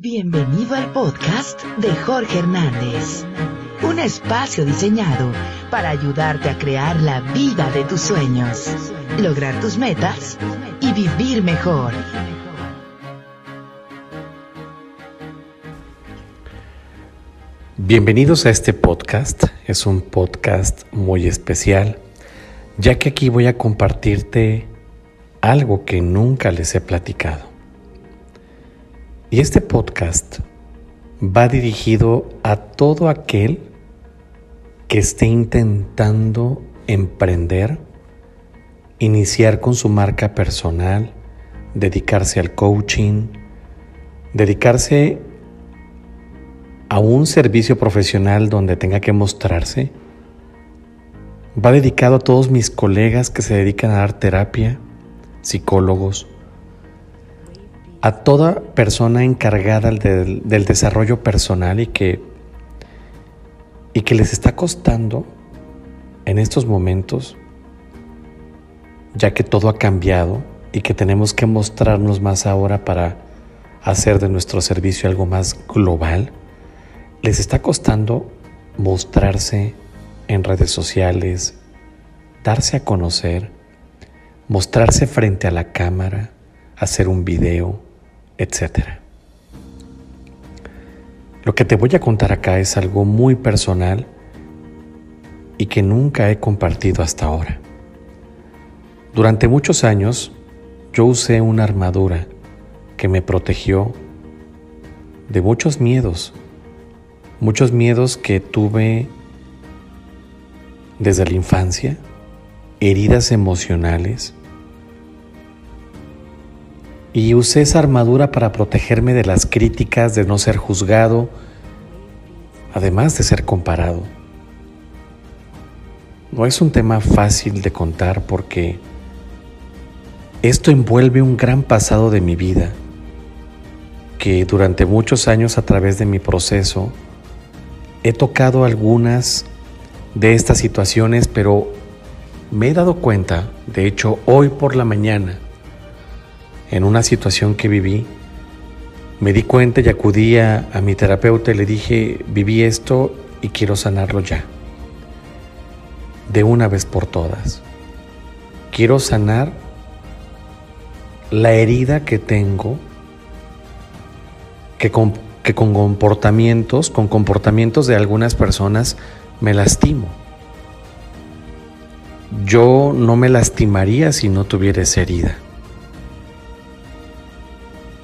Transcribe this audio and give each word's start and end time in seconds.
Bienvenido 0.00 0.76
al 0.76 0.92
podcast 0.92 1.64
de 1.78 1.90
Jorge 1.90 2.38
Hernández, 2.38 3.24
un 3.82 3.98
espacio 3.98 4.64
diseñado 4.64 5.32
para 5.72 5.88
ayudarte 5.90 6.48
a 6.48 6.56
crear 6.56 7.00
la 7.00 7.20
vida 7.20 7.68
de 7.72 7.82
tus 7.82 8.02
sueños, 8.02 8.70
lograr 9.18 9.58
tus 9.60 9.76
metas 9.76 10.38
y 10.80 10.92
vivir 10.92 11.42
mejor. 11.42 11.92
Bienvenidos 17.76 18.46
a 18.46 18.50
este 18.50 18.72
podcast, 18.72 19.46
es 19.66 19.84
un 19.84 20.00
podcast 20.00 20.84
muy 20.92 21.26
especial, 21.26 21.98
ya 22.76 23.00
que 23.00 23.08
aquí 23.08 23.30
voy 23.30 23.48
a 23.48 23.58
compartirte 23.58 24.68
algo 25.40 25.84
que 25.84 26.00
nunca 26.00 26.52
les 26.52 26.72
he 26.76 26.80
platicado. 26.80 27.57
Y 29.30 29.40
este 29.40 29.60
podcast 29.60 30.38
va 31.22 31.48
dirigido 31.48 32.30
a 32.42 32.56
todo 32.56 33.10
aquel 33.10 33.60
que 34.88 34.96
esté 34.96 35.26
intentando 35.26 36.62
emprender, 36.86 37.78
iniciar 38.98 39.60
con 39.60 39.74
su 39.74 39.90
marca 39.90 40.34
personal, 40.34 41.12
dedicarse 41.74 42.40
al 42.40 42.54
coaching, 42.54 43.26
dedicarse 44.32 45.18
a 46.88 46.98
un 46.98 47.26
servicio 47.26 47.78
profesional 47.78 48.48
donde 48.48 48.76
tenga 48.76 49.00
que 49.00 49.12
mostrarse. 49.12 49.92
Va 51.62 51.70
dedicado 51.70 52.16
a 52.16 52.20
todos 52.20 52.50
mis 52.50 52.70
colegas 52.70 53.28
que 53.28 53.42
se 53.42 53.52
dedican 53.52 53.90
a 53.90 53.98
dar 53.98 54.14
terapia, 54.14 54.80
psicólogos, 55.42 56.26
a 58.00 58.12
toda 58.12 58.60
persona 58.74 59.24
encargada 59.24 59.90
del, 59.90 60.64
desarrollo 60.64 61.22
personal 61.22 61.80
y 61.80 61.88
que, 61.88 62.20
y 63.92 64.02
que 64.02 64.14
les 64.14 64.32
está 64.32 64.54
costando 64.54 65.26
en 66.24 66.38
estos 66.38 66.66
momentos, 66.66 67.36
ya 69.14 69.34
que 69.34 69.42
todo 69.42 69.68
ha 69.68 69.78
cambiado 69.78 70.42
y 70.72 70.82
que 70.82 70.94
tenemos 70.94 71.34
que 71.34 71.46
mostrarnos 71.46 72.20
más 72.20 72.46
ahora 72.46 72.84
para 72.84 73.16
hacer 73.82 74.20
de 74.20 74.28
nuestro 74.28 74.60
servicio 74.60 75.08
algo 75.08 75.26
más 75.26 75.58
global, 75.66 76.30
les 77.22 77.40
está 77.40 77.62
costando 77.62 78.30
mostrarse 78.76 79.74
en 80.28 80.44
redes 80.44 80.70
sociales, 80.70 81.58
darse 82.44 82.76
a 82.76 82.84
conocer, 82.84 83.50
mostrarse 84.46 85.08
frente 85.08 85.48
a 85.48 85.50
la 85.50 85.72
cámara, 85.72 86.30
hacer 86.76 87.08
un 87.08 87.24
video, 87.24 87.87
etc. 88.38 89.00
Lo 91.44 91.54
que 91.54 91.64
te 91.64 91.76
voy 91.76 91.90
a 91.94 92.00
contar 92.00 92.32
acá 92.32 92.58
es 92.58 92.76
algo 92.76 93.04
muy 93.04 93.34
personal 93.34 94.06
y 95.58 95.66
que 95.66 95.82
nunca 95.82 96.30
he 96.30 96.38
compartido 96.38 97.02
hasta 97.02 97.26
ahora. 97.26 97.58
Durante 99.14 99.48
muchos 99.48 99.84
años 99.84 100.32
yo 100.92 101.04
usé 101.04 101.40
una 101.40 101.64
armadura 101.64 102.26
que 102.96 103.08
me 103.08 103.22
protegió 103.22 103.92
de 105.28 105.42
muchos 105.42 105.80
miedos, 105.80 106.32
muchos 107.40 107.72
miedos 107.72 108.16
que 108.16 108.40
tuve 108.40 109.08
desde 110.98 111.24
la 111.24 111.32
infancia, 111.32 111.96
heridas 112.80 113.32
emocionales, 113.32 114.34
y 117.18 117.34
usé 117.34 117.62
esa 117.62 117.80
armadura 117.80 118.30
para 118.30 118.52
protegerme 118.52 119.12
de 119.12 119.24
las 119.24 119.44
críticas, 119.44 120.14
de 120.14 120.24
no 120.24 120.38
ser 120.38 120.56
juzgado, 120.56 121.28
además 122.72 123.18
de 123.18 123.24
ser 123.24 123.44
comparado. 123.44 124.04
No 126.30 126.46
es 126.46 126.60
un 126.60 126.70
tema 126.70 127.00
fácil 127.00 127.60
de 127.60 127.72
contar 127.72 128.22
porque 128.22 128.78
esto 130.42 130.70
envuelve 130.70 131.20
un 131.20 131.36
gran 131.36 131.64
pasado 131.64 132.10
de 132.10 132.20
mi 132.20 132.36
vida 132.36 132.70
que 134.18 134.44
durante 134.44 134.86
muchos 134.86 135.26
años 135.26 135.58
a 135.58 135.62
través 135.62 135.98
de 135.98 136.06
mi 136.06 136.20
proceso 136.20 136.92
he 138.04 138.12
tocado 138.12 138.64
algunas 138.64 139.44
de 140.14 140.34
estas 140.34 140.58
situaciones, 140.58 141.26
pero 141.26 141.66
me 142.52 142.68
he 142.68 142.74
dado 142.74 142.94
cuenta, 142.94 143.50
de 143.66 143.86
hecho 143.86 144.20
hoy 144.24 144.50
por 144.50 144.76
la 144.76 144.84
mañana, 144.84 145.40
en 146.70 146.84
una 146.84 147.02
situación 147.02 147.54
que 147.54 147.68
viví, 147.68 148.06
me 149.20 149.32
di 149.32 149.42
cuenta 149.42 149.80
y 149.80 149.88
acudí 149.88 150.38
a, 150.38 150.68
mi 150.82 150.94
terapeuta 150.94 151.50
y 151.50 151.54
le 151.54 151.66
dije, 151.66 152.24
viví 152.28 152.62
esto 152.62 153.14
y 153.40 153.48
quiero 153.48 153.74
sanarlo 153.74 154.20
ya, 154.20 154.44
de 156.32 156.44
una 156.44 156.68
vez 156.68 156.84
por 156.84 157.06
todas. 157.06 157.62
Quiero 158.70 159.00
sanar 159.00 159.52
la 161.30 161.52
herida 161.52 162.04
que 162.04 162.18
tengo, 162.18 162.78
que 164.78 164.90
con, 164.90 165.14
que 165.42 165.54
con 165.54 165.74
comportamientos, 165.74 166.90
con 166.90 167.08
comportamientos 167.08 167.86
de 167.86 167.96
algunas 167.96 168.34
personas 168.34 168.96
me 169.40 169.52
lastimo. 169.52 170.06
Yo 172.44 172.92
no 172.94 173.16
me 173.16 173.28
lastimaría 173.28 174.12
si 174.12 174.28
no 174.28 174.44
tuviera 174.44 174.82
esa 174.82 175.00
herida. 175.00 175.38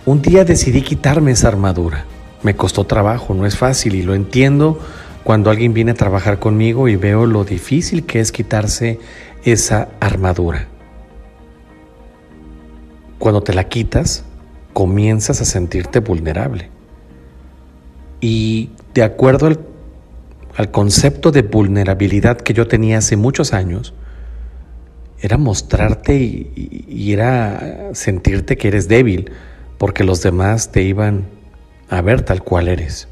Un 0.06 0.20
día 0.20 0.44
decidí 0.44 0.82
quitarme 0.82 1.31
esa 1.31 1.48
armadura. 1.48 2.04
Me 2.42 2.54
costó 2.54 2.84
trabajo, 2.84 3.32
no 3.32 3.47
es 3.47 3.56
fácil 3.56 3.94
y 3.94 4.03
lo 4.03 4.15
entiendo 4.15 4.78
cuando 5.22 5.48
alguien 5.48 5.72
viene 5.72 5.92
a 5.92 5.94
trabajar 5.94 6.38
conmigo 6.38 6.88
y 6.88 6.97
veo 6.97 7.25
lo 7.25 7.44
difícil 7.44 8.04
que 8.04 8.20
es 8.20 8.31
quitarse 8.31 9.00
esa 9.44 9.88
armadura. 10.00 10.69
Cuando 13.19 13.42
te 13.42 13.54
la 13.54 13.65
quitas, 13.65 14.25
comienzas 14.75 15.41
a 15.41 15.47
sentirte 15.47 16.00
vulnerable. 16.00 16.69
Y 18.21 18.72
de 18.92 19.04
acuerdo 19.04 19.47
al, 19.47 20.71
concepto 20.71 21.31
de 21.31 21.41
vulnerabilidad 21.41 22.36
que 22.36 22.53
yo 22.53 22.69
tenía 22.69 22.98
hace 22.98 23.16
muchos 23.16 23.54
años, 23.54 23.94
era 25.19 25.38
mostrarte 25.38 26.15
y, 26.16 27.10
era 27.10 27.91
sentirte 27.94 28.59
que 28.59 28.69
eres 28.69 28.86
débil 28.86 29.31
porque 29.79 30.05
los 30.05 30.23
demás 30.23 30.71
te 30.71 30.83
iban 30.83 31.25
a 31.89 32.01
ver 32.01 32.23
tal 32.23 32.43
cual 32.43 32.69
eres. 32.69 33.09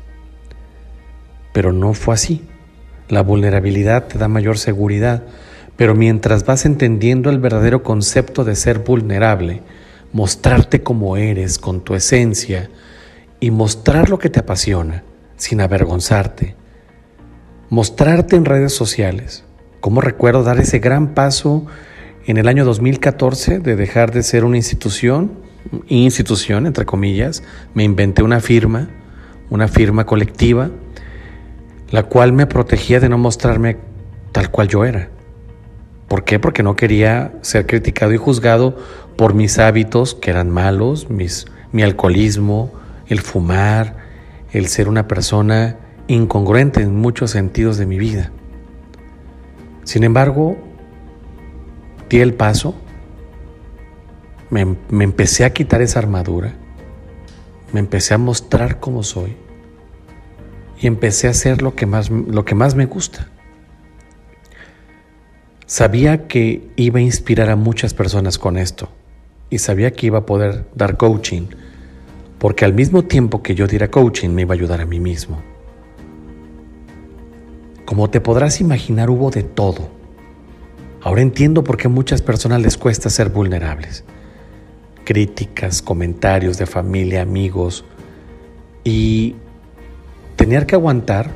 Pero 1.52 1.72
no 1.72 1.94
fue 1.94 2.14
así. 2.14 2.42
La 3.08 3.22
vulnerabilidad 3.22 4.06
te 4.06 4.18
da 4.18 4.28
mayor 4.28 4.58
seguridad, 4.58 5.22
pero 5.76 5.94
mientras 5.94 6.46
vas 6.46 6.64
entendiendo 6.64 7.30
el 7.30 7.38
verdadero 7.38 7.82
concepto 7.82 8.44
de 8.44 8.56
ser 8.56 8.78
vulnerable, 8.80 9.62
mostrarte 10.12 10.82
como 10.82 11.16
eres, 11.16 11.58
con 11.58 11.82
tu 11.82 11.94
esencia, 11.94 12.70
y 13.40 13.50
mostrar 13.50 14.08
lo 14.08 14.18
que 14.18 14.30
te 14.30 14.40
apasiona, 14.40 15.02
sin 15.36 15.60
avergonzarte, 15.60 16.54
mostrarte 17.70 18.36
en 18.36 18.44
redes 18.44 18.72
sociales. 18.72 19.44
Como 19.80 20.00
recuerdo 20.00 20.44
dar 20.44 20.60
ese 20.60 20.78
gran 20.78 21.14
paso 21.14 21.66
en 22.24 22.36
el 22.36 22.46
año 22.46 22.64
2014 22.64 23.58
de 23.58 23.74
dejar 23.74 24.12
de 24.12 24.22
ser 24.22 24.44
una 24.44 24.56
institución 24.56 25.41
institución, 25.88 26.66
entre 26.66 26.84
comillas, 26.84 27.42
me 27.74 27.84
inventé 27.84 28.22
una 28.22 28.40
firma, 28.40 28.88
una 29.50 29.68
firma 29.68 30.06
colectiva, 30.06 30.70
la 31.90 32.04
cual 32.04 32.32
me 32.32 32.46
protegía 32.46 33.00
de 33.00 33.08
no 33.08 33.18
mostrarme 33.18 33.76
tal 34.32 34.50
cual 34.50 34.68
yo 34.68 34.84
era. 34.84 35.10
¿Por 36.08 36.24
qué? 36.24 36.38
Porque 36.38 36.62
no 36.62 36.76
quería 36.76 37.32
ser 37.42 37.66
criticado 37.66 38.12
y 38.12 38.16
juzgado 38.16 38.76
por 39.16 39.34
mis 39.34 39.58
hábitos 39.58 40.14
que 40.14 40.30
eran 40.30 40.50
malos, 40.50 41.10
mis, 41.10 41.46
mi 41.70 41.82
alcoholismo, 41.82 42.72
el 43.06 43.20
fumar, 43.20 43.96
el 44.52 44.68
ser 44.68 44.88
una 44.88 45.08
persona 45.08 45.76
incongruente 46.08 46.82
en 46.82 46.96
muchos 46.96 47.30
sentidos 47.30 47.78
de 47.78 47.86
mi 47.86 47.98
vida. 47.98 48.30
Sin 49.84 50.04
embargo, 50.04 50.56
di 52.08 52.20
el 52.20 52.34
paso 52.34 52.74
me, 54.52 54.76
empecé 55.02 55.46
a 55.46 55.52
quitar 55.54 55.80
esa 55.80 55.98
armadura, 55.98 56.52
me 57.72 57.80
empecé 57.80 58.12
a 58.12 58.18
mostrar 58.18 58.80
como 58.80 59.02
soy 59.02 59.34
y 60.78 60.86
empecé 60.86 61.26
a 61.26 61.30
hacer 61.30 61.62
lo 61.62 61.74
que 61.74 61.86
más, 61.86 62.10
lo 62.10 62.44
que 62.44 62.54
más 62.54 62.74
me 62.74 62.84
gusta. 62.84 63.28
Sabía 65.64 66.28
que 66.28 66.70
iba 66.76 66.98
a 66.98 67.02
inspirar 67.02 67.48
a 67.48 67.56
muchas 67.56 67.94
personas 67.94 68.38
con 68.38 68.58
esto 68.58 68.90
y 69.48 69.56
sabía 69.56 69.92
que 69.92 70.08
iba 70.08 70.18
a 70.18 70.26
poder 70.26 70.66
dar 70.74 70.98
coaching, 70.98 71.46
porque 72.38 72.66
al 72.66 72.74
mismo 72.74 73.04
tiempo 73.04 73.42
que 73.42 73.54
yo 73.54 73.66
diera 73.66 73.90
coaching 73.90 74.30
me 74.30 74.42
iba 74.42 74.52
a 74.52 74.56
ayudar 74.56 74.82
a 74.82 74.86
mí 74.86 75.00
mismo. 75.00 75.40
Como 77.86 78.10
te 78.10 78.20
podrás 78.20 78.60
imaginar, 78.60 79.08
hubo 79.08 79.30
de 79.30 79.44
todo. 79.44 79.88
Ahora 81.00 81.22
entiendo 81.22 81.64
por 81.64 81.78
qué 81.78 81.86
a 81.86 81.90
muchas 81.90 82.20
personas 82.20 82.60
les 82.60 82.76
cuesta 82.76 83.08
ser 83.08 83.30
vulnerables 83.30 84.04
críticas, 85.04 85.82
comentarios 85.82 86.58
de 86.58 86.66
familia, 86.66 87.22
amigos, 87.22 87.84
Y 88.84 89.36
tener 90.34 90.66
que 90.66 90.74
aguantar 90.74 91.30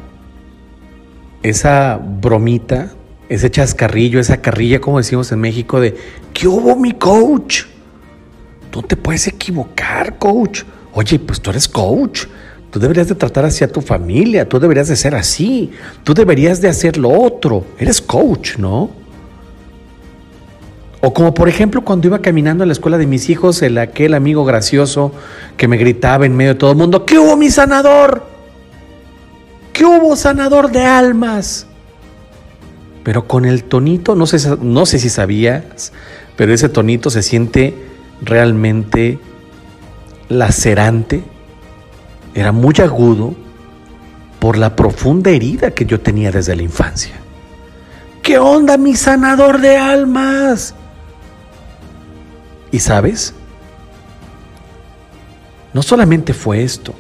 esa 1.43 1.97
bromita, 1.97 2.93
ese 3.29 3.51
chascarrillo, 3.51 4.19
esa 4.19 4.39
carrilla, 4.39 4.81
como 4.81 4.99
decimos 4.99 5.31
en 5.31 5.39
México, 5.39 5.79
de 5.79 5.95
¿qué 6.33 6.49
hubo 6.49 6.75
mi 6.75 6.93
coach? 6.93 7.65
Tú 8.71 8.83
te 8.83 8.97
puedes 8.97 9.29
equivocar, 9.29 10.19
coach. 10.19 10.65
Oye, 10.93 11.19
pues 11.21 11.41
tú 11.41 11.51
eres 11.51 11.69
coach. 11.69 12.25
Tú 12.71 12.81
deberías 12.81 13.09
de 13.09 13.15
tratar 13.15 13.45
así 13.45 13.65
a 13.65 13.69
tu 13.69 13.81
familia, 13.81 14.49
tú 14.49 14.59
deberías 14.59 14.89
de 14.89 14.97
ser 14.97 15.15
así, 15.15 15.71
tú 16.05 16.13
deberías 16.13 16.61
de 16.61 16.69
hacer 16.69 16.99
lo 16.99 17.11
otro. 17.11 17.65
Eres 17.79 18.03
coach, 18.03 18.59
¿no? 18.59 18.91
O 21.07 21.15
como 21.15 21.35
por 21.35 21.49
ejemplo 21.49 21.83
cuando 21.83 22.09
iba 22.09 22.19
caminando 22.19 22.65
a 22.65 22.67
la 22.67 22.73
escuela 22.73 22.99
de 22.99 23.07
mis 23.07 23.31
hijos, 23.31 23.63
el 23.63 23.79
aquel 23.79 24.13
amigo 24.13 24.45
gracioso 24.45 25.13
que 25.57 25.69
me 25.69 25.77
gritaba 25.77 26.27
en 26.27 26.35
medio 26.35 26.55
de 26.55 26.59
todo 26.59 26.73
el 26.73 26.77
mundo, 26.77 27.07
¿qué 27.07 27.17
hubo 27.17 27.37
mi 27.37 27.49
sanador? 27.49 28.27
¿Qué 29.73 29.85
hubo 29.85 30.17
sanador 30.17 30.73
de 30.73 30.85
almas? 30.85 31.69
Pero 33.05 33.29
con 33.29 33.45
el 33.45 33.63
tonito, 33.63 34.17
no 34.17 34.27
sé, 34.27 34.57
no 34.61 34.85
sé 34.85 34.99
si 34.99 35.09
sabías, 35.09 35.93
pero 36.35 36.53
ese 36.53 36.69
tonito 36.69 37.09
se 37.09 37.23
siente 37.23 37.73
realmente 38.21 39.21
lacerante, 40.29 41.23
era 42.35 42.51
muy 42.51 42.75
agudo 42.83 43.37
por 44.41 44.59
la 44.59 44.75
profunda 44.75 45.31
herida 45.31 45.71
que 45.71 45.87
yo 45.87 46.01
tenía 46.01 46.33
desde 46.33 46.57
la 46.57 46.65
infancia. 46.65 47.15
¿Qué 48.23 48.39
onda, 48.39 48.77
mi 48.77 48.97
sanador 48.97 49.61
de 49.61 49.77
almas? 49.77 50.75
¿Y 52.71 52.79
sabes? 52.81 53.35
No 55.73 55.83
solamente 55.83 56.33
fue 56.35 56.63
esto. 56.63 56.95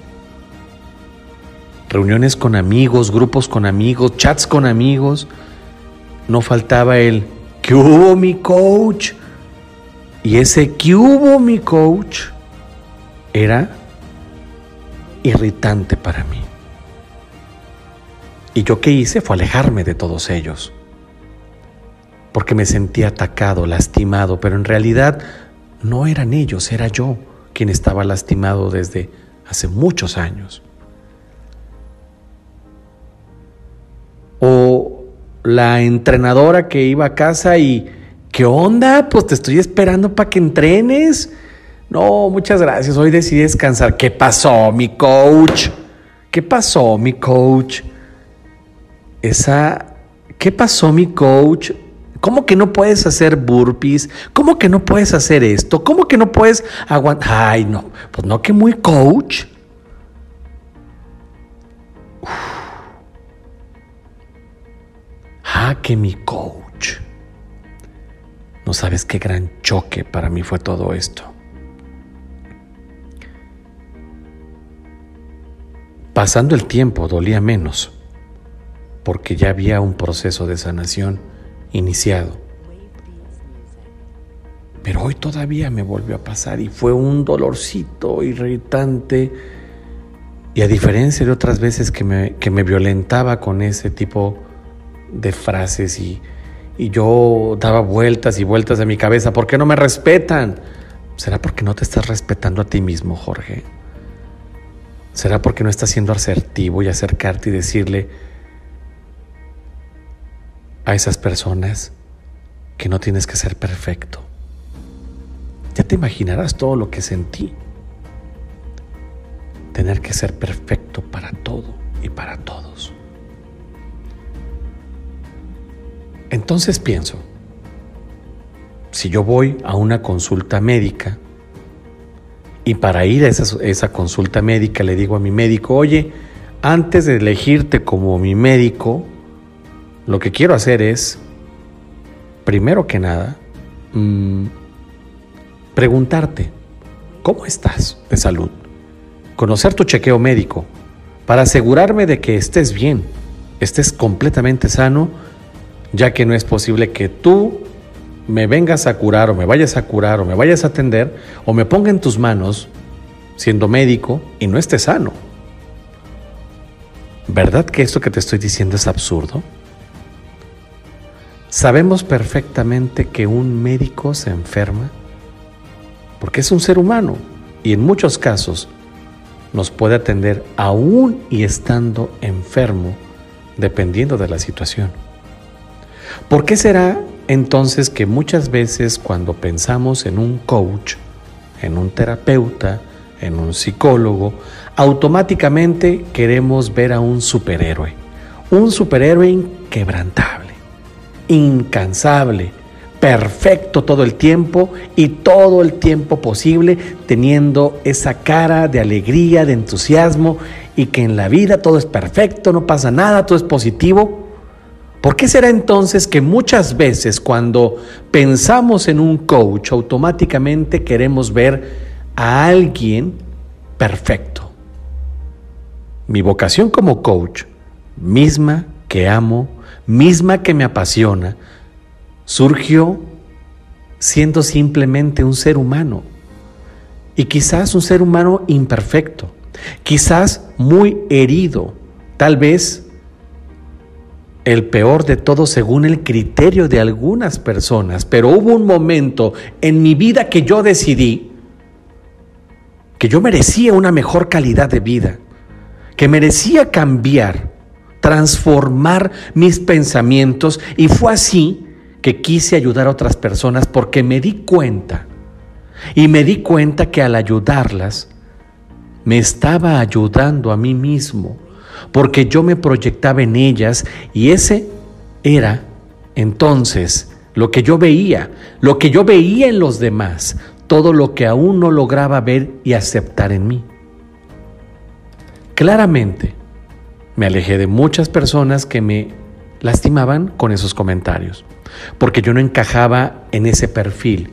Reuniones 1.88 2.36
con 2.36 2.56
amigos, 2.56 3.10
grupos 3.10 3.48
con 3.48 3.66
amigos, 3.66 4.16
chats 4.16 4.46
con 4.46 4.66
amigos. 4.66 5.28
No 6.28 6.40
faltaba 6.40 6.98
el 6.98 7.26
¿qué 7.62 7.74
hubo 7.74 8.16
mi 8.16 8.34
coach? 8.34 9.12
Y 10.22 10.38
ese 10.38 10.74
¿qué 10.74 10.94
hubo 10.94 11.38
mi 11.38 11.58
coach? 11.58 12.36
era 13.42 13.68
irritante 15.22 15.96
para 15.96 16.24
mí. 16.24 16.40
Y 18.54 18.62
yo 18.62 18.80
qué 18.80 18.90
hice 18.90 19.20
fue 19.20 19.36
alejarme 19.36 19.84
de 19.84 19.94
todos 19.94 20.30
ellos, 20.30 20.72
porque 22.32 22.54
me 22.54 22.64
sentía 22.64 23.08
atacado, 23.08 23.66
lastimado, 23.66 24.40
pero 24.40 24.56
en 24.56 24.64
realidad 24.64 25.18
no 25.88 26.06
eran 26.06 26.32
ellos, 26.32 26.70
era 26.72 26.88
yo 26.88 27.16
quien 27.52 27.68
estaba 27.68 28.04
lastimado 28.04 28.70
desde 28.70 29.08
hace 29.48 29.68
muchos 29.68 30.18
años. 30.18 30.62
O 34.40 35.04
la 35.42 35.80
entrenadora 35.80 36.68
que 36.68 36.82
iba 36.82 37.06
a 37.06 37.14
casa 37.14 37.56
y, 37.56 37.90
¿qué 38.30 38.44
onda? 38.44 39.08
Pues 39.08 39.26
te 39.26 39.34
estoy 39.34 39.58
esperando 39.58 40.14
para 40.14 40.28
que 40.28 40.38
entrenes. 40.38 41.32
No, 41.88 42.28
muchas 42.30 42.60
gracias, 42.60 42.96
hoy 42.96 43.10
decidí 43.10 43.40
descansar. 43.40 43.96
¿Qué 43.96 44.10
pasó, 44.10 44.72
mi 44.72 44.88
coach? 44.90 45.70
¿Qué 46.30 46.42
pasó, 46.42 46.98
mi 46.98 47.14
coach? 47.14 47.80
Esa, 49.22 49.94
¿qué 50.36 50.52
pasó, 50.52 50.92
mi 50.92 51.06
coach? 51.06 51.70
¿Cómo 52.26 52.44
que 52.44 52.56
no 52.56 52.72
puedes 52.72 53.06
hacer 53.06 53.36
burpees? 53.36 54.10
¿Cómo 54.32 54.58
que 54.58 54.68
no 54.68 54.84
puedes 54.84 55.14
hacer 55.14 55.44
esto? 55.44 55.84
¿Cómo 55.84 56.08
que 56.08 56.16
no 56.16 56.32
puedes 56.32 56.64
aguantar? 56.88 57.30
Ay, 57.30 57.64
no, 57.64 57.92
pues 58.10 58.26
no 58.26 58.42
que 58.42 58.52
muy 58.52 58.72
coach. 58.72 59.44
Ah, 65.44 65.76
que 65.80 65.94
mi 65.94 66.14
coach. 66.14 66.94
No 68.66 68.74
sabes 68.74 69.04
qué 69.04 69.20
gran 69.20 69.52
choque 69.62 70.02
para 70.02 70.28
mí 70.28 70.42
fue 70.42 70.58
todo 70.58 70.94
esto. 70.94 71.32
Pasando 76.12 76.56
el 76.56 76.64
tiempo 76.64 77.06
dolía 77.06 77.40
menos, 77.40 77.92
porque 79.04 79.36
ya 79.36 79.50
había 79.50 79.80
un 79.80 79.94
proceso 79.94 80.48
de 80.48 80.56
sanación 80.56 81.35
iniciado. 81.76 82.36
Pero 84.82 85.02
hoy 85.02 85.14
todavía 85.14 85.68
me 85.68 85.82
volvió 85.82 86.14
a 86.14 86.18
pasar 86.18 86.60
y 86.60 86.68
fue 86.68 86.92
un 86.92 87.24
dolorcito 87.24 88.22
irritante. 88.22 89.32
Y 90.54 90.62
a 90.62 90.68
diferencia 90.68 91.26
de 91.26 91.32
otras 91.32 91.58
veces 91.58 91.90
que 91.90 92.04
me, 92.04 92.36
que 92.36 92.50
me 92.50 92.62
violentaba 92.62 93.40
con 93.40 93.62
ese 93.62 93.90
tipo 93.90 94.38
de 95.12 95.32
frases 95.32 95.98
y, 95.98 96.22
y 96.78 96.90
yo 96.90 97.56
daba 97.58 97.80
vueltas 97.80 98.38
y 98.38 98.44
vueltas 98.44 98.78
de 98.78 98.86
mi 98.86 98.96
cabeza, 98.96 99.32
¿por 99.32 99.46
qué 99.46 99.58
no 99.58 99.66
me 99.66 99.76
respetan? 99.76 100.60
¿Será 101.16 101.40
porque 101.40 101.64
no 101.64 101.74
te 101.74 101.82
estás 101.82 102.06
respetando 102.06 102.62
a 102.62 102.64
ti 102.64 102.80
mismo, 102.80 103.16
Jorge? 103.16 103.64
¿Será 105.14 105.42
porque 105.42 105.64
no 105.64 105.70
estás 105.70 105.90
siendo 105.90 106.12
asertivo 106.12 106.82
y 106.82 106.88
acercarte 106.88 107.48
y 107.48 107.52
decirle, 107.52 108.08
a 110.86 110.94
esas 110.94 111.18
personas 111.18 111.92
que 112.78 112.88
no 112.88 113.00
tienes 113.00 113.26
que 113.26 113.36
ser 113.36 113.56
perfecto. 113.56 114.20
Ya 115.74 115.84
te 115.84 115.96
imaginarás 115.96 116.56
todo 116.56 116.76
lo 116.76 116.90
que 116.90 117.02
sentí. 117.02 117.52
Tener 119.72 120.00
que 120.00 120.14
ser 120.14 120.32
perfecto 120.38 121.02
para 121.02 121.32
todo 121.32 121.74
y 122.02 122.08
para 122.08 122.38
todos. 122.38 122.94
Entonces 126.30 126.78
pienso, 126.78 127.18
si 128.92 129.10
yo 129.10 129.24
voy 129.24 129.58
a 129.64 129.74
una 129.74 130.02
consulta 130.02 130.60
médica 130.60 131.18
y 132.64 132.74
para 132.74 133.06
ir 133.06 133.24
a 133.24 133.28
esa, 133.28 133.62
esa, 133.62 133.92
consulta 133.92 134.40
médica 134.40 134.82
le 134.82 134.96
digo 134.96 135.16
a 135.16 135.20
mi 135.20 135.30
médico, 135.30 135.76
oye, 135.76 136.12
antes 136.62 137.06
de 137.06 137.16
elegirte 137.16 137.84
como 137.84 138.18
mi 138.18 138.34
médico, 138.34 139.04
lo 140.06 140.18
que 140.18 140.30
quiero 140.30 140.54
hacer 140.54 140.82
es, 140.82 141.18
primero 142.44 142.86
que 142.86 142.98
nada, 142.98 143.36
mmm, 143.92 144.46
preguntarte, 145.74 146.50
¿cómo 147.22 147.44
estás 147.44 147.98
de 148.08 148.16
salud? 148.16 148.50
Conocer 149.34 149.74
tu 149.74 149.84
chequeo 149.84 150.18
médico 150.18 150.64
para 151.26 151.42
asegurarme 151.42 152.06
de 152.06 152.20
que 152.20 152.36
estés 152.36 152.72
bien, 152.72 153.04
estés 153.60 153.92
completamente 153.92 154.68
sano, 154.68 155.10
ya 155.92 156.12
que 156.12 156.24
no 156.24 156.34
es 156.34 156.44
posible 156.44 156.92
que 156.92 157.08
tú 157.08 157.60
me 158.28 158.46
vengas 158.46 158.86
a 158.86 158.96
curar 158.96 159.30
o 159.30 159.34
me 159.34 159.44
vayas 159.44 159.76
a 159.76 159.86
curar 159.86 160.20
o 160.20 160.24
me 160.24 160.34
vayas 160.34 160.64
a 160.64 160.68
atender 160.68 161.16
o 161.44 161.52
me 161.52 161.64
ponga 161.64 161.90
en 161.90 162.00
tus 162.00 162.18
manos 162.18 162.68
siendo 163.36 163.68
médico 163.68 164.20
y 164.38 164.46
no 164.46 164.58
estés 164.58 164.82
sano. 164.82 165.12
¿Verdad 167.28 167.66
que 167.66 167.82
esto 167.82 168.00
que 168.00 168.10
te 168.10 168.20
estoy 168.20 168.38
diciendo 168.38 168.76
es 168.76 168.86
absurdo? 168.86 169.42
Sabemos 171.48 172.02
perfectamente 172.02 173.06
que 173.06 173.26
un 173.26 173.62
médico 173.62 174.14
se 174.14 174.30
enferma 174.30 174.90
porque 176.20 176.40
es 176.40 176.50
un 176.50 176.60
ser 176.60 176.78
humano 176.78 177.16
y 177.62 177.72
en 177.72 177.80
muchos 177.80 178.18
casos 178.18 178.68
nos 179.52 179.70
puede 179.70 179.94
atender 179.94 180.44
aún 180.56 181.22
y 181.30 181.44
estando 181.44 182.10
enfermo, 182.20 182.94
dependiendo 183.56 184.18
de 184.18 184.28
la 184.28 184.38
situación. 184.38 184.90
¿Por 186.28 186.44
qué 186.44 186.56
será 186.56 187.00
entonces 187.28 187.90
que 187.90 188.06
muchas 188.06 188.50
veces 188.50 188.98
cuando 188.98 189.32
pensamos 189.34 190.04
en 190.04 190.18
un 190.18 190.38
coach, 190.38 190.94
en 191.62 191.78
un 191.78 191.90
terapeuta, 191.90 192.80
en 193.20 193.38
un 193.38 193.54
psicólogo, 193.54 194.34
automáticamente 194.74 196.04
queremos 196.12 196.74
ver 196.74 196.92
a 196.92 197.00
un 197.00 197.22
superhéroe, 197.22 197.94
un 198.50 198.70
superhéroe 198.70 199.28
inquebrantable? 199.28 200.45
Incansable, 201.28 202.52
perfecto 203.00 203.84
todo 203.84 204.02
el 204.02 204.14
tiempo 204.14 204.70
y 204.94 205.08
todo 205.08 205.62
el 205.62 205.74
tiempo 205.74 206.20
posible, 206.20 206.76
teniendo 207.06 207.80
esa 207.84 208.14
cara 208.14 208.68
de 208.68 208.80
alegría, 208.80 209.44
de 209.44 209.52
entusiasmo 209.52 210.38
y 210.74 210.86
que 210.86 211.02
en 211.02 211.16
la 211.16 211.28
vida 211.28 211.62
todo 211.62 211.78
es 211.78 211.86
perfecto, 211.86 212.52
no 212.52 212.66
pasa 212.66 212.90
nada, 212.90 213.26
todo 213.26 213.36
es 213.36 213.44
positivo. 213.44 214.26
¿Por 215.00 215.14
qué 215.14 215.28
será 215.28 215.48
entonces 215.48 216.08
que 216.08 216.20
muchas 216.20 216.76
veces 216.76 217.20
cuando 217.20 217.76
pensamos 218.10 218.88
en 218.88 218.98
un 218.98 219.18
coach 219.18 219.70
automáticamente 219.70 220.82
queremos 220.82 221.32
ver 221.32 221.76
a 222.16 222.46
alguien 222.46 223.14
perfecto? 223.78 224.50
Mi 226.08 226.22
vocación 226.22 226.70
como 226.70 227.02
coach, 227.02 227.44
misma 227.96 228.66
que 228.96 229.10
amo 229.10 229.46
misma 229.86 230.42
que 230.42 230.54
me 230.54 230.64
apasiona, 230.64 231.36
surgió 232.24 232.98
siendo 233.98 234.42
simplemente 234.42 235.22
un 235.22 235.34
ser 235.34 235.58
humano. 235.58 236.02
Y 237.14 237.26
quizás 237.26 237.74
un 237.74 237.82
ser 237.82 238.00
humano 238.00 238.40
imperfecto, 238.46 239.34
quizás 239.82 240.48
muy 240.56 240.96
herido, 241.10 241.74
tal 242.16 242.38
vez 242.38 242.86
el 244.46 244.64
peor 244.64 245.04
de 245.04 245.18
todo 245.18 245.44
según 245.44 245.84
el 245.84 246.02
criterio 246.02 246.66
de 246.66 246.80
algunas 246.80 247.38
personas, 247.38 248.06
pero 248.06 248.30
hubo 248.30 248.54
un 248.54 248.64
momento 248.64 249.34
en 249.60 249.82
mi 249.82 249.94
vida 249.94 250.30
que 250.30 250.40
yo 250.40 250.62
decidí 250.62 251.32
que 252.96 253.10
yo 253.10 253.20
merecía 253.20 253.74
una 253.74 253.92
mejor 253.92 254.30
calidad 254.30 254.70
de 254.70 254.80
vida, 254.80 255.18
que 255.96 256.08
merecía 256.08 256.70
cambiar, 256.70 257.55
transformar 258.00 259.10
mis 259.34 259.58
pensamientos 259.58 260.60
y 260.76 260.88
fue 260.88 261.12
así 261.12 261.66
que 262.02 262.20
quise 262.20 262.56
ayudar 262.56 262.86
a 262.86 262.90
otras 262.90 263.16
personas 263.16 263.66
porque 263.66 264.02
me 264.02 264.20
di 264.20 264.44
cuenta 264.44 265.06
y 265.94 266.08
me 266.08 266.24
di 266.24 266.38
cuenta 266.38 266.90
que 266.90 267.02
al 267.02 267.14
ayudarlas 267.14 268.08
me 269.04 269.18
estaba 269.18 269.80
ayudando 269.80 270.52
a 270.52 270.56
mí 270.56 270.74
mismo 270.74 271.36
porque 271.92 272.26
yo 272.26 272.42
me 272.42 272.56
proyectaba 272.56 273.22
en 273.22 273.36
ellas 273.36 273.84
y 274.12 274.30
ese 274.30 274.68
era 275.22 275.64
entonces 276.14 277.12
lo 277.34 277.50
que 277.50 277.62
yo 277.62 277.76
veía, 277.76 278.30
lo 278.60 278.78
que 278.78 278.90
yo 278.90 279.04
veía 279.04 279.48
en 279.48 279.58
los 279.58 279.78
demás, 279.78 280.38
todo 280.66 280.92
lo 280.92 281.14
que 281.14 281.26
aún 281.26 281.60
no 281.60 281.70
lograba 281.70 282.20
ver 282.20 282.50
y 282.64 282.72
aceptar 282.72 283.30
en 283.30 283.46
mí. 283.46 283.64
Claramente, 285.54 286.34
me 287.16 287.26
alejé 287.26 287.58
de 287.58 287.66
muchas 287.66 288.08
personas 288.08 288.66
que 288.66 288.80
me 288.80 289.08
lastimaban 289.60 290.28
con 290.28 290.52
esos 290.52 290.74
comentarios, 290.74 291.44
porque 291.98 292.22
yo 292.22 292.32
no 292.34 292.40
encajaba 292.40 293.24
en 293.32 293.46
ese 293.46 293.68
perfil 293.68 294.30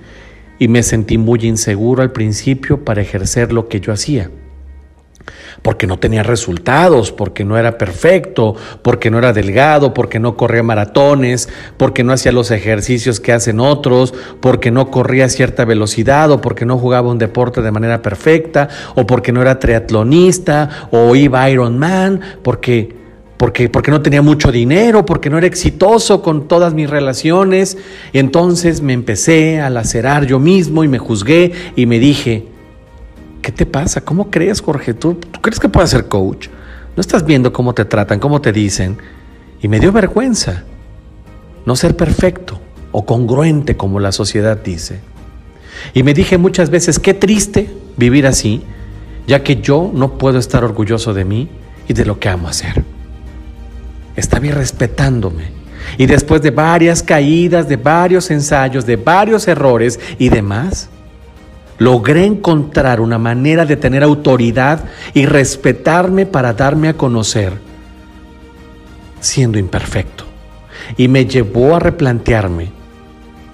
y 0.60 0.68
me 0.68 0.84
sentí 0.84 1.18
muy 1.18 1.40
inseguro 1.44 2.04
al 2.04 2.12
principio 2.12 2.84
para 2.84 3.02
ejercer 3.02 3.52
lo 3.52 3.68
que 3.68 3.80
yo 3.80 3.92
hacía 3.94 4.30
porque 5.62 5.88
no 5.88 5.98
tenía 5.98 6.24
resultados, 6.24 7.12
porque 7.12 7.46
no 7.46 7.58
era 7.58 7.78
perfecto, 7.78 8.56
porque 8.82 9.10
no 9.10 9.18
era 9.18 9.34
delgado, 9.34 9.94
porque 9.94 10.20
no 10.20 10.36
corría 10.36 10.64
maratones, 10.64 11.50
porque 11.78 12.04
no 12.04 12.14
hacía 12.14 12.32
los 12.32 12.52
ejercicios 12.52 13.20
que 13.20 13.32
hacen 13.32 13.60
otros, 13.60 14.14
porque 14.42 14.72
no 14.72 14.92
corría 14.92 15.26
a 15.26 15.30
cierta 15.30 15.66
velocidad 15.66 16.32
o 16.32 16.42
porque 16.42 16.66
no 16.66 16.78
jugaba 16.78 17.10
un 17.10 17.18
deporte 17.18 17.62
de 17.62 17.72
manera 17.72 18.02
perfecta 18.02 18.68
o 18.96 19.06
porque 19.06 19.32
no 19.32 19.42
era 19.42 19.60
triatlonista 19.60 20.88
o 20.92 21.16
iba 21.16 21.50
Ironman, 21.50 22.20
porque 22.42 23.04
porque, 23.38 23.68
porque 23.68 23.92
no 23.92 24.02
tenía 24.02 24.22
mucho 24.22 24.54
dinero, 24.54 25.06
porque 25.06 25.30
no 25.30 25.38
era 25.38 25.48
exitoso 25.48 26.22
con 26.22 26.48
todas 26.48 26.74
mis 26.74 26.90
relaciones. 26.90 27.78
Y 28.14 28.20
entonces 28.20 28.80
me 28.80 28.94
empecé 28.94 29.60
a 29.60 29.70
lacerar 29.70 30.26
yo 30.26 30.40
mismo 30.40 30.86
y 30.86 30.88
me 30.88 30.98
juzgué 30.98 31.52
y 31.76 31.86
me 31.86 32.00
dije, 32.00 32.53
¿Qué 33.44 33.52
te 33.52 33.66
pasa? 33.66 34.00
¿Cómo 34.00 34.32
crees, 34.32 34.62
Jorge? 34.62 34.94
¿Tú, 34.94 35.20
crees 35.42 35.60
que 35.60 35.68
puedes 35.68 35.90
ser 35.90 36.08
coach? 36.08 36.48
No 36.96 37.02
estás 37.02 37.26
viendo 37.26 37.52
cómo 37.52 37.74
te 37.74 37.84
tratan, 37.84 38.18
cómo 38.18 38.40
te 38.40 38.54
dicen. 38.54 38.98
Y 39.62 39.68
me 39.68 39.82
dio 39.82 39.92
vergüenza 39.92 40.64
no 41.66 41.76
ser 41.76 41.98
perfecto 41.98 42.62
o 42.94 43.06
congruente 43.06 43.76
como 43.76 44.00
la 44.00 44.14
sociedad 44.14 44.58
dice. 44.64 45.02
Y 45.94 46.04
me 46.04 46.14
dije 46.14 46.38
muchas 46.38 46.70
veces, 46.70 47.00
qué 47.00 47.14
triste 47.14 47.70
vivir 47.98 48.28
así, 48.28 48.64
ya 49.28 49.44
que 49.44 49.58
yo 49.58 49.92
no 49.94 50.18
puedo 50.18 50.40
estar 50.40 50.64
orgulloso 50.64 51.14
de 51.14 51.26
mí 51.26 51.50
y 51.90 51.94
de 51.94 52.06
lo 52.06 52.20
que 52.20 52.30
amo 52.30 52.48
hacer. 52.48 52.86
Estaba 54.16 54.48
respetándome. 54.48 55.52
Y 55.98 56.06
después 56.06 56.42
de 56.42 56.52
varias 56.52 57.04
caídas, 57.04 57.68
de 57.68 57.76
varios 57.76 58.32
ensayos, 58.32 58.86
de 58.86 58.96
varios 58.96 59.50
errores 59.50 60.00
y 60.18 60.30
demás, 60.30 60.90
logré 61.84 62.26
encontrar 62.26 63.02
una 63.02 63.18
manera 63.18 63.66
de 63.66 63.76
tener 63.76 64.04
autoridad 64.04 64.86
y 65.14 65.26
respetarme 65.26 66.26
para 66.26 66.54
darme 66.54 66.88
a 66.88 66.94
conocer 66.94 67.54
siendo 69.20 69.58
imperfecto. 69.58 70.24
Y 70.96 71.10
me 71.10 71.26
llevó 71.26 71.76
a 71.76 71.80
replantearme 71.80 72.72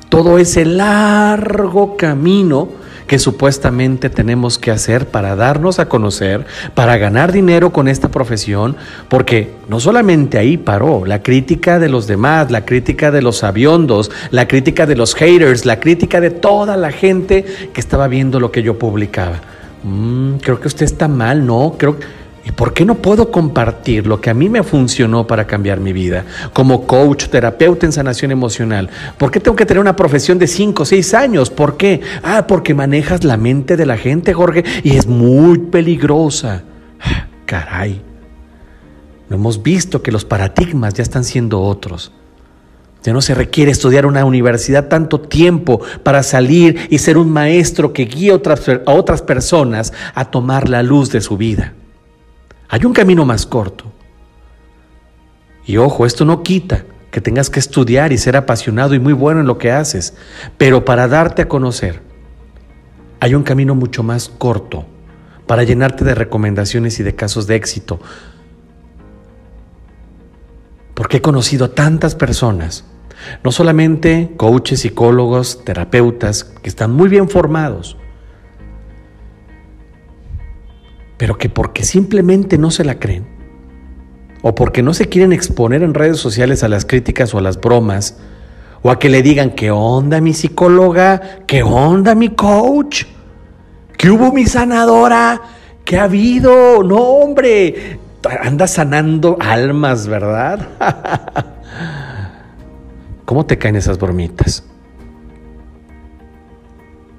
todo 0.09 0.38
ese 0.38 0.63
largo 0.63 1.98
camino 1.98 2.69
que 3.10 3.18
supuestamente 3.18 4.12
tenemos 4.12 4.60
que 4.60 4.70
hacer 4.70 5.08
para 5.08 5.36
darnos 5.36 5.80
a 5.80 5.89
conocer, 5.89 6.46
para 6.75 6.96
ganar 7.00 7.32
dinero 7.32 7.72
con 7.72 7.88
esta 7.88 8.10
profesión, 8.10 8.78
porque 9.08 9.56
no 9.68 9.80
solamente 9.80 10.38
ahí 10.38 10.58
paró, 10.58 11.08
la 11.08 11.24
crítica 11.24 11.80
de 11.80 11.89
los 11.89 12.06
demás, 12.06 12.51
la 12.51 12.66
crítica 12.66 13.10
de 13.10 13.24
los 13.24 13.44
aviondos, 13.44 14.12
la 14.30 14.48
crítica 14.48 14.86
de 14.86 14.96
los 14.96 15.16
haters, 15.16 15.66
la 15.66 15.80
crítica 15.80 16.22
de 16.22 16.30
toda 16.30 16.78
la 16.78 16.92
gente 16.92 17.44
que 17.74 17.82
estaba 17.82 18.08
viendo 18.08 18.39
lo 18.39 18.51
que 18.51 18.62
yo 18.62 18.78
publicaba. 18.78 19.42
Mm, 19.82 20.36
creo 20.36 20.60
que 20.60 20.68
usted 20.68 20.86
está 20.86 21.08
mal, 21.08 21.48
¿no? 21.48 21.78
Creo 21.80 21.98
que 21.98 22.06
¿Y 22.50 22.51
por 22.51 22.74
qué 22.74 22.84
no 22.84 22.96
puedo 22.96 23.29
compartir 23.29 24.08
lo 24.08 24.20
que 24.20 24.32
a 24.32 24.34
mí 24.34 24.50
me 24.50 24.63
funcionó 24.63 25.27
para 25.27 25.46
cambiar 25.46 25.79
mi 25.79 25.94
vida? 25.94 26.25
Como 26.51 26.88
coach, 26.88 27.27
terapeuta 27.27 27.86
en 27.86 27.91
sanación 27.91 28.32
emocional. 28.32 28.89
¿Por 29.20 29.29
qué 29.29 29.39
tengo 29.39 29.56
que 29.56 29.68
tener 29.68 29.79
una 29.79 29.96
profesión 29.96 30.39
de 30.39 30.48
5 30.48 30.82
o 30.82 30.86
6 30.86 31.13
años? 31.13 31.51
¿Por 31.51 31.77
qué? 31.77 32.01
Ah, 32.24 32.48
porque 32.48 32.74
manejas 32.74 33.24
la 33.24 33.38
mente 33.38 33.77
de 33.77 33.86
la 33.86 33.98
gente, 33.98 34.34
Jorge, 34.34 34.63
y 34.84 34.98
es 34.98 35.06
muy 35.06 35.60
peligrosa. 35.60 36.63
Ah, 37.00 37.27
caray. 37.46 38.01
No 39.29 39.36
hemos 39.36 39.62
visto 39.62 40.01
que 40.01 40.12
los 40.12 40.25
paradigmas 40.25 40.96
ya 40.96 41.03
están 41.03 41.25
siendo 41.25 41.62
otros. 41.62 42.12
Ya 43.03 43.13
no 43.13 43.22
se 43.22 43.36
requiere 43.36 43.70
estudiar 43.70 44.08
una 44.08 44.25
universidad 44.25 44.88
tanto 44.88 45.22
tiempo 45.22 45.82
para 46.01 46.24
salir 46.24 46.88
y 46.89 46.98
ser 46.98 47.20
un 47.20 47.29
maestro 47.29 47.94
que 47.94 48.06
guíe 48.06 48.32
a 48.32 48.91
otras 48.91 49.22
personas 49.22 49.94
a 50.15 50.25
tomar 50.25 50.68
la 50.68 50.82
luz 50.82 51.12
de 51.12 51.22
su 51.22 51.38
vida. 51.38 51.75
Hay 52.70 52.86
un 52.86 52.94
camino 52.94 53.26
más 53.26 53.46
corto. 53.46 53.86
Y 55.66 55.78
ojo, 55.78 56.06
esto 56.06 56.24
no 56.24 56.44
quita 56.44 56.86
que 57.12 57.22
tengas 57.22 57.50
que 57.50 57.60
estudiar 57.60 58.14
y 58.14 58.18
ser 58.18 58.38
apasionado 58.38 58.94
y 58.94 59.00
muy 59.00 59.14
bueno 59.14 59.42
en 59.42 59.48
lo 59.48 59.58
que 59.58 59.72
haces, 59.72 60.16
pero 60.58 60.86
para 60.86 61.08
darte 61.08 61.42
a 61.42 61.48
conocer, 61.48 62.02
hay 63.20 63.34
un 63.34 63.44
camino 63.44 63.76
mucho 63.76 64.04
más 64.04 64.30
corto 64.30 64.86
para 65.48 65.64
llenarte 65.64 66.06
de 66.06 66.14
recomendaciones 66.14 67.00
y 67.00 67.04
de 67.04 67.16
casos 67.16 67.48
de 67.48 67.56
éxito. 67.56 68.00
Porque 70.94 71.18
he 71.18 71.22
conocido 71.22 71.66
a 71.66 71.74
tantas 71.74 72.14
personas, 72.14 72.86
no 73.44 73.52
solamente 73.52 74.34
coaches, 74.38 74.82
psicólogos, 74.82 75.66
terapeutas, 75.66 76.44
que 76.44 76.70
están 76.70 76.92
muy 76.92 77.10
bien 77.10 77.30
formados, 77.30 77.98
pero 81.20 81.38
que 81.38 81.50
porque 81.50 81.84
simplemente 81.84 82.58
no 82.58 82.72
se 82.72 82.86
la 82.86 82.98
creen, 82.98 83.28
o 84.42 84.56
porque 84.56 84.82
no 84.82 84.94
se 84.94 85.10
quieren 85.10 85.34
exponer 85.34 85.84
en 85.84 85.94
redes 85.94 86.18
sociales 86.18 86.64
a 86.64 86.70
las 86.70 86.86
críticas 86.86 87.34
o 87.34 87.38
a 87.38 87.42
las 87.42 87.60
bromas, 87.60 88.18
o 88.82 88.90
a 88.90 89.00
que 89.00 89.10
le 89.10 89.22
digan, 89.22 89.52
¿qué 89.52 89.70
onda 89.70 90.22
mi 90.22 90.34
psicóloga? 90.34 91.42
¿Qué 91.46 91.62
onda 91.62 92.16
mi 92.16 92.30
coach? 92.30 93.04
¿Qué 93.98 94.10
hubo 94.10 94.32
mi 94.32 94.46
sanadora? 94.46 95.42
¿Qué 95.84 96.00
ha 96.00 96.06
habido? 96.06 96.84
No, 96.84 96.96
hombre, 96.96 98.00
anda 98.42 98.66
sanando 98.66 99.36
almas, 99.42 100.08
¿verdad? 100.08 100.70
¿Cómo 103.26 103.46
te 103.46 103.58
caen 103.58 103.76
esas 103.76 104.00
bromitas? 104.00 104.64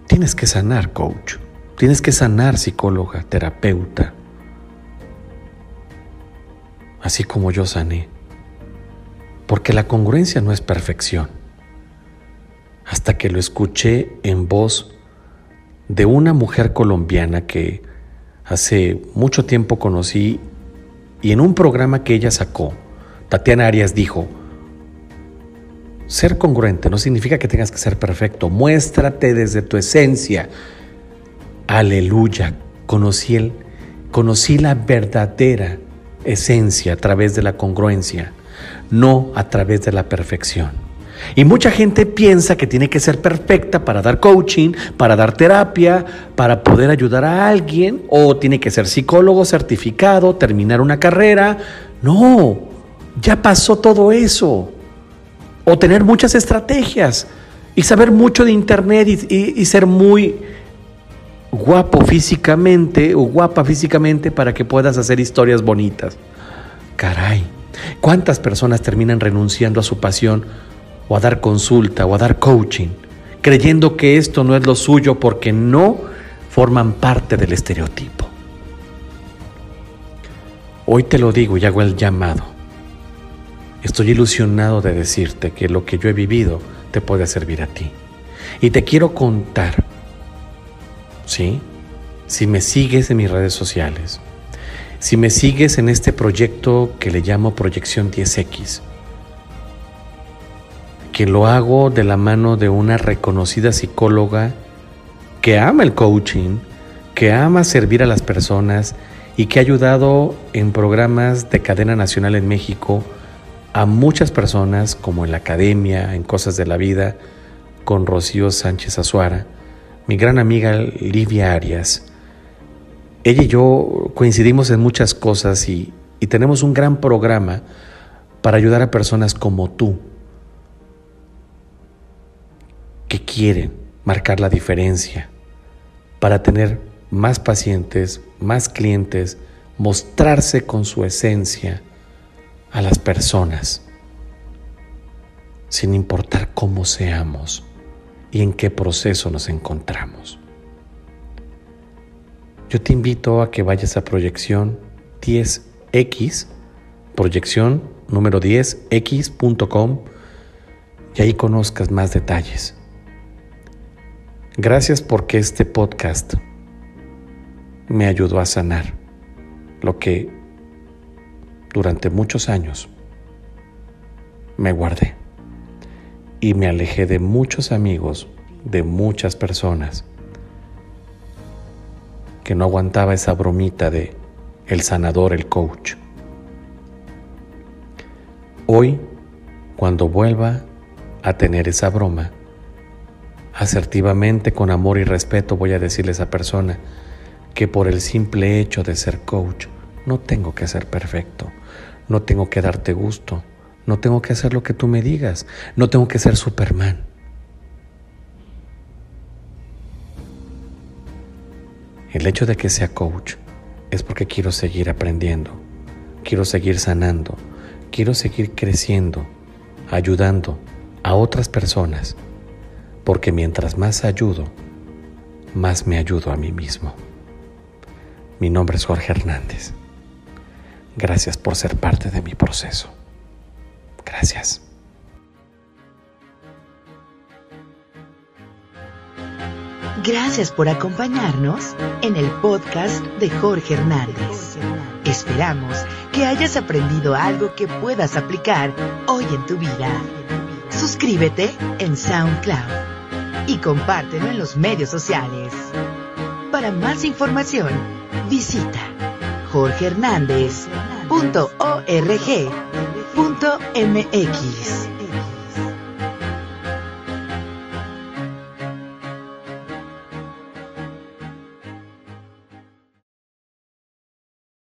Tienes 0.06 0.34
que 0.34 0.46
sanar, 0.46 0.94
coach. 0.94 1.36
Tienes 1.80 2.02
que 2.02 2.12
sanar, 2.12 2.58
psicóloga, 2.58 3.22
terapeuta, 3.22 4.12
así 7.00 7.24
como 7.24 7.50
yo 7.50 7.64
sané. 7.64 8.06
Porque 9.46 9.72
la 9.72 9.88
congruencia 9.88 10.42
no 10.42 10.52
es 10.52 10.60
perfección. 10.60 11.30
Hasta 12.84 13.16
que 13.16 13.30
lo 13.30 13.38
escuché 13.38 14.12
en 14.22 14.46
voz 14.46 14.94
de 15.88 16.04
una 16.04 16.34
mujer 16.34 16.74
colombiana 16.74 17.46
que 17.46 17.80
hace 18.44 19.00
mucho 19.14 19.46
tiempo 19.46 19.78
conocí 19.78 20.38
y 21.22 21.32
en 21.32 21.40
un 21.40 21.54
programa 21.54 22.04
que 22.04 22.12
ella 22.12 22.30
sacó, 22.30 22.74
Tatiana 23.30 23.66
Arias 23.66 23.94
dijo, 23.94 24.28
ser 26.08 26.36
congruente 26.36 26.90
no 26.90 26.98
significa 26.98 27.38
que 27.38 27.48
tengas 27.48 27.70
que 27.70 27.78
ser 27.78 27.98
perfecto, 27.98 28.50
muéstrate 28.50 29.32
desde 29.32 29.62
tu 29.62 29.78
esencia, 29.78 30.50
Aleluya, 31.70 32.54
conocí, 32.86 33.36
el, 33.36 33.52
conocí 34.10 34.58
la 34.58 34.74
verdadera 34.74 35.78
esencia 36.24 36.94
a 36.94 36.96
través 36.96 37.36
de 37.36 37.44
la 37.44 37.52
congruencia, 37.52 38.32
no 38.90 39.30
a 39.36 39.48
través 39.50 39.82
de 39.82 39.92
la 39.92 40.08
perfección. 40.08 40.72
Y 41.36 41.44
mucha 41.44 41.70
gente 41.70 42.06
piensa 42.06 42.56
que 42.56 42.66
tiene 42.66 42.90
que 42.90 42.98
ser 42.98 43.20
perfecta 43.20 43.84
para 43.84 44.02
dar 44.02 44.18
coaching, 44.18 44.72
para 44.96 45.14
dar 45.14 45.36
terapia, 45.36 46.04
para 46.34 46.64
poder 46.64 46.90
ayudar 46.90 47.24
a 47.24 47.46
alguien, 47.46 48.02
o 48.08 48.36
tiene 48.36 48.58
que 48.58 48.72
ser 48.72 48.88
psicólogo 48.88 49.44
certificado, 49.44 50.34
terminar 50.34 50.80
una 50.80 50.98
carrera. 50.98 51.56
No, 52.02 52.62
ya 53.22 53.40
pasó 53.42 53.78
todo 53.78 54.10
eso. 54.10 54.72
O 55.64 55.78
tener 55.78 56.02
muchas 56.02 56.34
estrategias 56.34 57.28
y 57.76 57.82
saber 57.82 58.10
mucho 58.10 58.44
de 58.44 58.50
Internet 58.50 59.06
y, 59.06 59.54
y 59.56 59.64
ser 59.66 59.86
muy 59.86 60.34
guapo 61.52 62.04
físicamente 62.04 63.14
o 63.14 63.20
guapa 63.20 63.64
físicamente 63.64 64.30
para 64.30 64.54
que 64.54 64.64
puedas 64.64 64.96
hacer 64.98 65.20
historias 65.20 65.62
bonitas. 65.62 66.16
Caray, 66.96 67.44
¿cuántas 68.00 68.38
personas 68.38 68.82
terminan 68.82 69.20
renunciando 69.20 69.80
a 69.80 69.82
su 69.82 69.98
pasión 69.98 70.44
o 71.08 71.16
a 71.16 71.20
dar 71.20 71.40
consulta 71.40 72.06
o 72.06 72.14
a 72.14 72.18
dar 72.18 72.38
coaching, 72.38 72.88
creyendo 73.40 73.96
que 73.96 74.16
esto 74.16 74.44
no 74.44 74.54
es 74.54 74.66
lo 74.66 74.74
suyo 74.74 75.18
porque 75.18 75.52
no 75.52 75.98
forman 76.50 76.92
parte 76.92 77.36
del 77.36 77.52
estereotipo? 77.52 78.28
Hoy 80.86 81.04
te 81.04 81.18
lo 81.18 81.32
digo 81.32 81.56
y 81.56 81.64
hago 81.64 81.82
el 81.82 81.96
llamado. 81.96 82.44
Estoy 83.82 84.10
ilusionado 84.10 84.82
de 84.82 84.92
decirte 84.92 85.52
que 85.52 85.68
lo 85.68 85.84
que 85.84 85.98
yo 85.98 86.08
he 86.08 86.12
vivido 86.12 86.60
te 86.90 87.00
puede 87.00 87.26
servir 87.26 87.62
a 87.62 87.66
ti. 87.66 87.90
Y 88.60 88.70
te 88.70 88.84
quiero 88.84 89.14
contar 89.14 89.84
¿sí? 91.30 91.60
Si 92.26 92.46
me 92.46 92.60
sigues 92.60 93.10
en 93.10 93.18
mis 93.18 93.30
redes 93.30 93.54
sociales, 93.54 94.20
si 94.98 95.16
me 95.16 95.30
sigues 95.30 95.78
en 95.78 95.88
este 95.88 96.12
proyecto 96.12 96.94
que 96.98 97.10
le 97.10 97.20
llamo 97.20 97.54
Proyección 97.54 98.10
10X, 98.10 98.80
que 101.12 101.26
lo 101.26 101.46
hago 101.46 101.90
de 101.90 102.04
la 102.04 102.16
mano 102.16 102.56
de 102.56 102.68
una 102.68 102.98
reconocida 102.98 103.72
psicóloga 103.72 104.52
que 105.40 105.58
ama 105.58 105.84
el 105.84 105.94
coaching, 105.94 106.58
que 107.14 107.32
ama 107.32 107.64
servir 107.64 108.02
a 108.02 108.06
las 108.06 108.22
personas 108.22 108.94
y 109.36 109.46
que 109.46 109.60
ha 109.60 109.62
ayudado 109.62 110.34
en 110.52 110.72
programas 110.72 111.50
de 111.50 111.62
cadena 111.62 111.94
nacional 111.94 112.34
en 112.34 112.48
México 112.48 113.04
a 113.72 113.86
muchas 113.86 114.32
personas, 114.32 114.96
como 114.96 115.24
en 115.24 115.30
la 115.30 115.38
academia, 115.38 116.14
en 116.16 116.24
cosas 116.24 116.56
de 116.56 116.66
la 116.66 116.76
vida, 116.76 117.16
con 117.84 118.04
Rocío 118.04 118.50
Sánchez 118.50 118.98
Azuara 118.98 119.46
mi 120.10 120.16
gran 120.16 120.40
amiga 120.40 120.72
Livia 120.72 121.52
Arias. 121.52 122.02
Ella 123.22 123.44
y 123.44 123.46
yo 123.46 124.10
coincidimos 124.16 124.68
en 124.70 124.80
muchas 124.80 125.14
cosas 125.14 125.68
y, 125.68 125.92
y 126.18 126.26
tenemos 126.26 126.64
un 126.64 126.74
gran 126.74 126.96
programa 127.00 127.62
para 128.42 128.56
ayudar 128.56 128.82
a 128.82 128.90
personas 128.90 129.34
como 129.34 129.70
tú, 129.70 130.00
que 133.06 133.24
quieren 133.24 133.72
marcar 134.02 134.40
la 134.40 134.48
diferencia, 134.48 135.30
para 136.18 136.42
tener 136.42 136.80
más 137.12 137.38
pacientes, 137.38 138.20
más 138.40 138.68
clientes, 138.68 139.38
mostrarse 139.78 140.66
con 140.66 140.84
su 140.84 141.04
esencia 141.04 141.82
a 142.72 142.82
las 142.82 142.98
personas, 142.98 143.82
sin 145.68 145.94
importar 145.94 146.48
cómo 146.52 146.84
seamos 146.84 147.62
y 148.30 148.42
en 148.42 148.52
qué 148.52 148.70
proceso 148.70 149.30
nos 149.30 149.48
encontramos. 149.48 150.38
Yo 152.68 152.80
te 152.80 152.92
invito 152.92 153.42
a 153.42 153.50
que 153.50 153.62
vayas 153.62 153.96
a 153.96 154.04
proyección 154.04 154.78
10x, 155.20 156.46
proyección 157.14 157.82
número 158.08 158.40
10x.com 158.40 160.04
y 161.16 161.22
ahí 161.22 161.34
conozcas 161.34 161.90
más 161.90 162.12
detalles. 162.12 162.76
Gracias 164.56 165.02
porque 165.02 165.38
este 165.38 165.64
podcast 165.64 166.34
me 167.88 168.06
ayudó 168.06 168.38
a 168.38 168.46
sanar 168.46 168.94
lo 169.82 169.98
que 169.98 170.30
durante 171.72 172.10
muchos 172.10 172.48
años 172.48 172.88
me 174.56 174.72
guardé 174.72 175.19
y 176.40 176.54
me 176.54 176.66
alejé 176.66 177.06
de 177.06 177.18
muchos 177.18 177.70
amigos, 177.70 178.26
de 178.64 178.82
muchas 178.82 179.36
personas, 179.36 180.04
que 182.42 182.54
no 182.54 182.64
aguantaba 182.64 183.14
esa 183.14 183.34
bromita 183.34 183.90
de 183.90 184.14
el 184.66 184.80
sanador, 184.80 185.34
el 185.34 185.46
coach. 185.46 185.94
Hoy, 188.66 188.98
cuando 189.76 190.08
vuelva 190.08 190.62
a 191.22 191.34
tener 191.34 191.68
esa 191.68 191.90
broma, 191.90 192.30
asertivamente, 193.52 194.52
con 194.52 194.70
amor 194.70 194.96
y 194.98 195.04
respeto, 195.04 195.56
voy 195.56 195.72
a 195.72 195.78
decirle 195.78 196.10
a 196.10 196.12
esa 196.12 196.30
persona 196.30 196.78
que 197.52 197.68
por 197.68 197.88
el 197.88 198.00
simple 198.00 198.60
hecho 198.60 198.82
de 198.82 198.96
ser 198.96 199.20
coach, 199.20 199.66
no 200.06 200.18
tengo 200.18 200.54
que 200.54 200.66
ser 200.66 200.86
perfecto, 200.86 201.50
no 202.08 202.22
tengo 202.22 202.48
que 202.48 202.62
darte 202.62 202.92
gusto, 202.92 203.42
no 203.86 203.98
tengo 203.98 204.22
que 204.22 204.32
hacer 204.32 204.52
lo 204.54 204.62
que 204.62 204.74
tú 204.74 204.86
me 204.86 205.02
digas. 205.02 205.46
No 205.76 205.90
tengo 205.90 206.08
que 206.08 206.18
ser 206.18 206.36
Superman. 206.36 207.04
El 212.12 212.26
hecho 212.26 212.44
de 212.44 212.56
que 212.56 212.68
sea 212.68 212.88
coach 212.88 213.34
es 213.90 214.02
porque 214.02 214.26
quiero 214.26 214.50
seguir 214.50 214.90
aprendiendo, 214.90 215.52
quiero 216.24 216.44
seguir 216.44 216.80
sanando, 216.80 217.36
quiero 217.92 218.14
seguir 218.14 218.52
creciendo, 218.56 219.26
ayudando 219.90 220.58
a 221.04 221.14
otras 221.14 221.48
personas, 221.48 222.16
porque 223.04 223.30
mientras 223.30 223.78
más 223.78 224.04
ayudo, 224.04 224.44
más 225.54 225.86
me 225.86 225.98
ayudo 225.98 226.32
a 226.32 226.36
mí 226.36 226.50
mismo. 226.50 226.94
Mi 228.40 228.50
nombre 228.50 228.76
es 228.76 228.86
Jorge 228.86 229.12
Hernández. 229.12 229.72
Gracias 230.96 231.36
por 231.36 231.54
ser 231.54 231.76
parte 231.76 232.10
de 232.10 232.22
mi 232.22 232.34
proceso. 232.34 232.99
Gracias. 234.04 234.62
Gracias 240.04 240.50
por 240.50 240.68
acompañarnos 240.68 241.76
en 242.02 242.16
el 242.16 242.30
podcast 242.40 243.04
de 243.18 243.28
Jorge 243.28 243.74
Hernández. 243.74 244.56
Esperamos 245.04 245.76
que 246.12 246.24
hayas 246.24 246.56
aprendido 246.56 247.14
algo 247.14 247.54
que 247.54 247.68
puedas 247.68 248.16
aplicar 248.16 248.72
hoy 249.06 249.24
en 249.24 249.44
tu 249.46 249.56
vida. 249.58 249.90
Suscríbete 250.70 251.54
en 251.78 251.96
SoundCloud 251.96 253.46
y 253.46 253.58
compártelo 253.58 254.28
en 254.28 254.38
los 254.38 254.56
medios 254.56 254.90
sociales. 254.90 255.52
Para 256.50 256.70
más 256.72 257.04
información, 257.04 257.68
visita 258.30 258.80
jorgehernandez.org.mx. 263.14 264.99